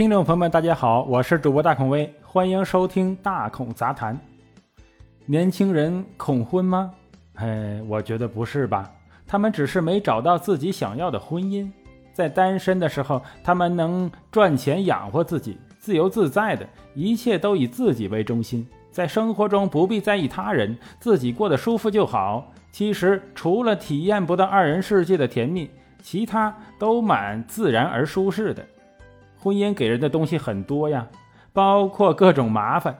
[0.00, 4.18] 听众朋友们，大家好，我是主播大孔威，欢迎收听大孔杂谈。
[5.26, 6.90] 年轻人恐婚吗？
[7.34, 8.90] 哎，我觉得不是吧，
[9.26, 11.70] 他们只是没找到自己想要的婚姻。
[12.14, 22.50] 在单身的时候，他们能赚钱养活自己，自由自在的，一切都以自己为中心，在生活中不必在意他人，自己过得舒服就好。
[22.72, 25.70] 其实，除了体验不到二人世界的甜蜜，
[26.02, 28.64] 其他都蛮自然而舒适的。
[29.42, 31.06] 婚姻给人的东西很多呀，
[31.52, 32.96] 包括各种麻烦。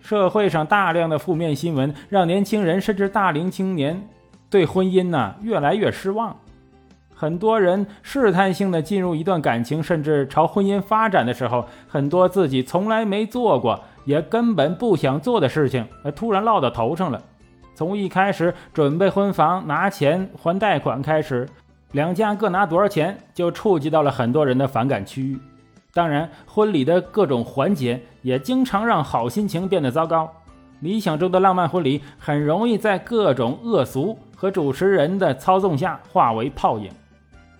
[0.00, 4.06] 社会上大量的负面新闻，让年轻人甚至大龄青年
[4.50, 6.36] 对婚姻呢越来越失望。
[7.14, 17.22] 很多人试探性的进入一段感情，甚至朝婚姻发展的时候，很多自己从来没做过，也根本不想做的事情，突然落到头上了。
[17.74, 21.48] 从一开始准备婚房、拿钱还贷款开始，
[21.92, 25.38] 两家各拿多少钱，就触及到了很多人的反感区域。
[25.94, 30.28] 当然，婚礼的各种环节也经常让好心情变得糟糕。
[30.80, 36.90] 理想中的浪漫婚礼很容易在各种恶俗和主持人的操纵下化为泡影。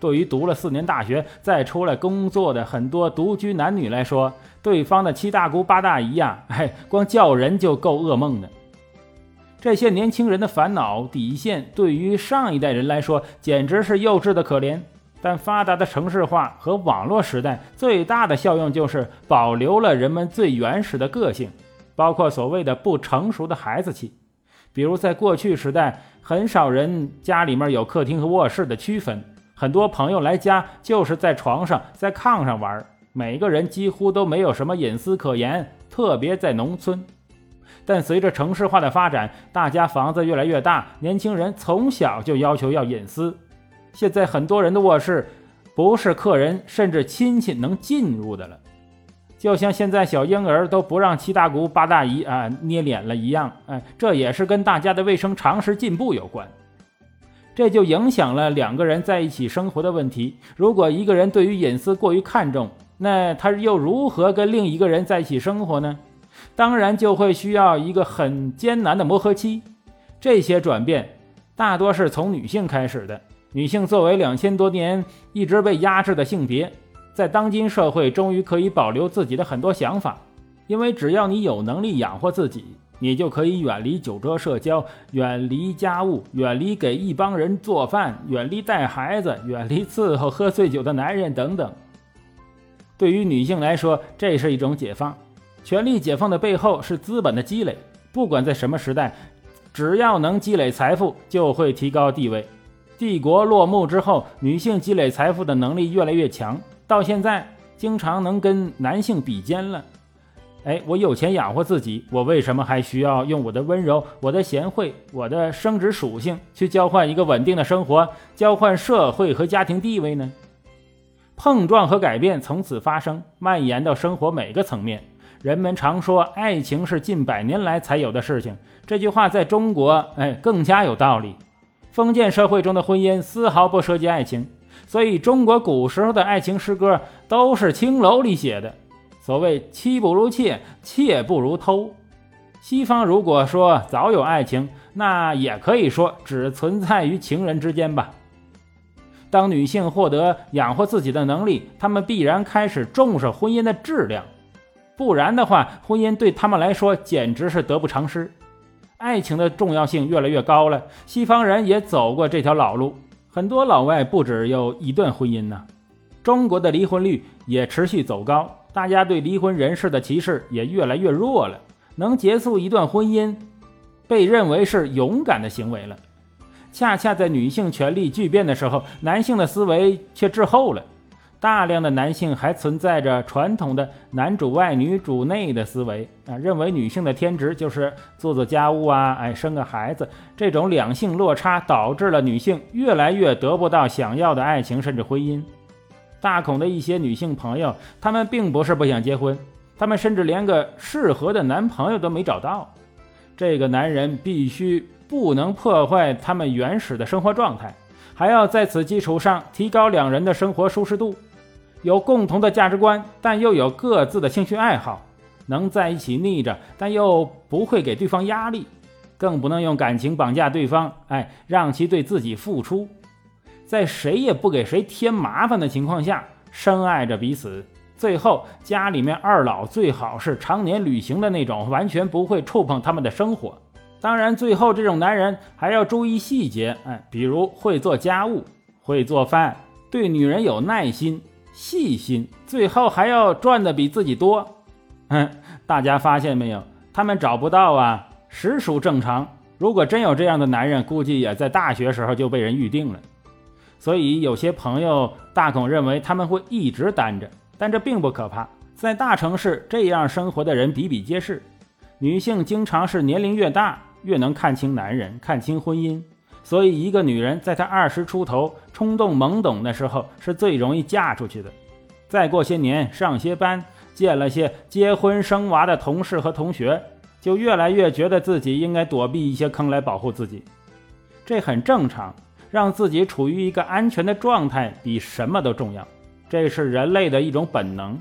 [0.01, 8.51] 对于读了四年大学再出来工作的很多独居男女来说，对方的七大姑八大姨呀，哎，光叫人就够噩梦的。
[9.61, 14.81] 这些年轻人的烦恼底线，对于上一代人来说，简直是幼稚的可怜。
[15.25, 21.51] 但发达的城市化和网络时代最大的效用就是保留了人们最原始的个性，
[21.97, 24.13] 包括所谓的不成熟的孩子气。
[24.75, 37.03] 比如在过去时代，很少人家里面有客厅和卧室的区分，很多朋友来家就是在床上、在炕上玩，每个人几乎都没有什么隐私可言，特别在农村。
[37.87, 43.39] 但随着城市化的发展，大家房子越来越大，年轻人从小就要求要隐私。
[43.95, 45.27] 现在很多人的卧室，
[45.75, 48.59] 不是客人甚至亲戚能进入的了，
[49.39, 53.51] 就像现在小婴儿都不让七大姑八大姨啊捏脸了一样。
[53.67, 56.47] 哎，这也是跟大家的卫生常识进步有关。
[57.55, 60.37] 这就影响了两个人在一起生活的问题。
[60.57, 62.69] 如果一个人对于隐私过于看重，
[62.99, 65.97] 那他又如何跟另一个人在一起生活呢？
[66.57, 69.63] 当然就会需要一个很艰难的磨合期。
[70.21, 71.09] 这些转变
[71.55, 73.21] 大多是从女性开始的。
[73.55, 76.73] 女性作为两千多年一直被压制的性别，
[77.13, 80.19] 在当今社会终于可以保留自己的很多想法，
[80.67, 82.65] 因为只要你有能力养活自己，
[82.99, 91.73] 你就可以远离酒桌社交，远离家务，远离给一帮人做饭，远离带孩子，远离伺候喝醉酒的男人等等。
[92.99, 95.17] 对于女性来说，这是一种解放。
[95.63, 97.79] 权力解放的背后是资本的积累，
[98.13, 99.15] 不管在什么时代，
[99.73, 102.45] 只要能积累财富，就会提高地位。
[102.99, 107.47] 帝国落幕之后，女性积累财富的能力越来越强，到现在
[107.77, 109.85] 经常能跟男性比肩了。
[110.65, 120.33] 哎，我有钱养活自己，我为什么还需要用我的温柔、我的贤惠、我的生殖属性去交换一个稳定的生活，交换社会和家庭地位呢？
[121.37, 125.03] 碰撞和改变从此发生，蔓延到生活每个层面。
[125.43, 128.57] 人们常说，爱情是近百年来才有的事情，
[128.87, 131.35] 这句话在中国，哎，更加有道理。
[131.95, 134.49] 封建社会中的婚姻丝毫不涉及爱情，
[134.85, 138.75] 所以中国古时候的爱情诗歌都是青楼里写的。
[139.21, 141.95] 所谓“妻不如妾，妾不如偷”。
[142.61, 148.11] 西方如果说早有爱情，那也可以说只存在于情人之间吧。
[149.31, 154.25] 当女性获得养活自己的能力，她们必然开始重视婚姻的质量，
[154.97, 158.33] 不然的话，婚姻对她们来说简直是得不偿失。
[159.05, 162.95] 爱情的重要性越来越高了，西方人也走过这条老路，
[163.29, 165.63] 很多老外不止有一段婚姻呢。
[166.23, 171.61] 中国的离婚率也持续走高，大家对离婚人士的歧视也越来越弱了。
[171.97, 173.37] 能结束一段婚姻，
[174.09, 175.95] 被认为是勇敢的行为了。
[176.73, 180.83] 恰恰在女性权力巨变的时候，男性的思维却滞后了。
[181.45, 190.09] 大量的男性还存在着传统的男主外女主内的思维啊，认为女性的天职就是做做家务啊，哎，生个孩子。
[190.35, 195.43] 这种两性落差导致了女性越来越得不到想要的爱情，甚至婚姻。
[196.19, 199.39] 大孔的一些女性朋友，她们并不是不想结婚，
[199.77, 202.73] 她们甚至连个适合的男朋友都没找到。
[203.37, 207.75] 这个男人必须不能破坏他们原始的生活状态，
[208.15, 211.15] 还要在此基础上提高两人的生活舒适度。
[211.85, 215.03] 有共同的价值观，但又有各自的兴趣爱好，
[215.47, 218.67] 能在一起腻着，但又不会给对方压力，
[219.19, 222.89] 更不能用感情绑架对方，哎，让其对自己付出，
[223.67, 227.63] 在谁也不给谁添麻烦的情况下，深爱着彼此，
[227.99, 233.59] 最后家里面二老最好是常年旅行的那种，完全不会触碰他们的生活。
[234.01, 238.43] 当然，最后这种男人还要注意细节，哎，比如会做家务、
[238.81, 239.55] 会做饭，
[239.91, 241.23] 对女人有耐心、
[241.55, 244.47] 细心，最后还要赚的比自己多。
[245.09, 245.31] 嗯，
[245.67, 246.63] 大家发现没有？
[246.93, 249.27] 他们找不到啊，实属正常。
[249.57, 252.99] 如果真有这样的男人，估计也在大学时候就被人预定了。
[253.79, 258.49] 所以有些朋友大孔认为他们会一直单着，但这并不可怕。
[258.75, 261.41] 在大城市，这样生活的人比比皆是。
[262.01, 266.03] 女性经常是年龄越大，越能看清男人，看清婚姻。
[266.45, 271.51] 所以，一个女人在她二十出头、冲动懵懂的时候，是最容易嫁出去的。
[272.07, 273.65] 再过些年，上些班，
[273.95, 276.81] 见了些结婚生娃的同事和同学。
[277.21, 280.45] 就越来越觉得自己应该躲避一些坑来保护自己，
[281.25, 282.15] 这很正常。
[282.51, 285.85] 让自己处于一个安全的状态比什么都重要，
[286.29, 287.99] 这是人类的一种本能。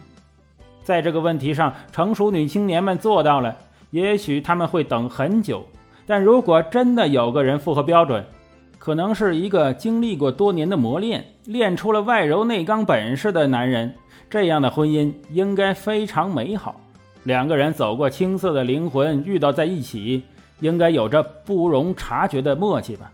[0.83, 3.55] 在这个问题上，成熟女青年们做到了。
[3.89, 5.65] 也许他们会等很久，
[6.05, 8.23] 但如果真的有个人符合标准，
[8.83, 13.95] 可能是一个经历过多年的磨练、练出了外柔内刚本事的男人，
[14.29, 16.75] 这样的婚姻应该非常美好。
[17.23, 20.21] 两个人走过青涩的灵魂遇到在一起，
[20.59, 23.09] 应该有着不容察觉的默契吧。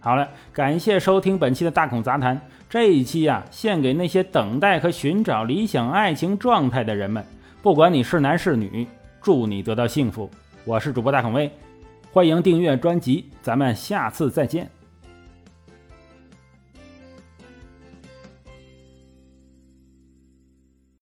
[0.00, 2.40] 好了，感谢收听本期的大孔杂谈。
[2.68, 7.24] 这一期呀，献给那些等待和寻找理想爱情状态的人们。
[7.62, 8.84] 不管你是男是女，
[9.22, 10.28] 祝你得到幸福。
[10.64, 11.48] 我是主播大孔威，
[12.10, 14.68] 欢迎订阅专辑，咱们下次再见。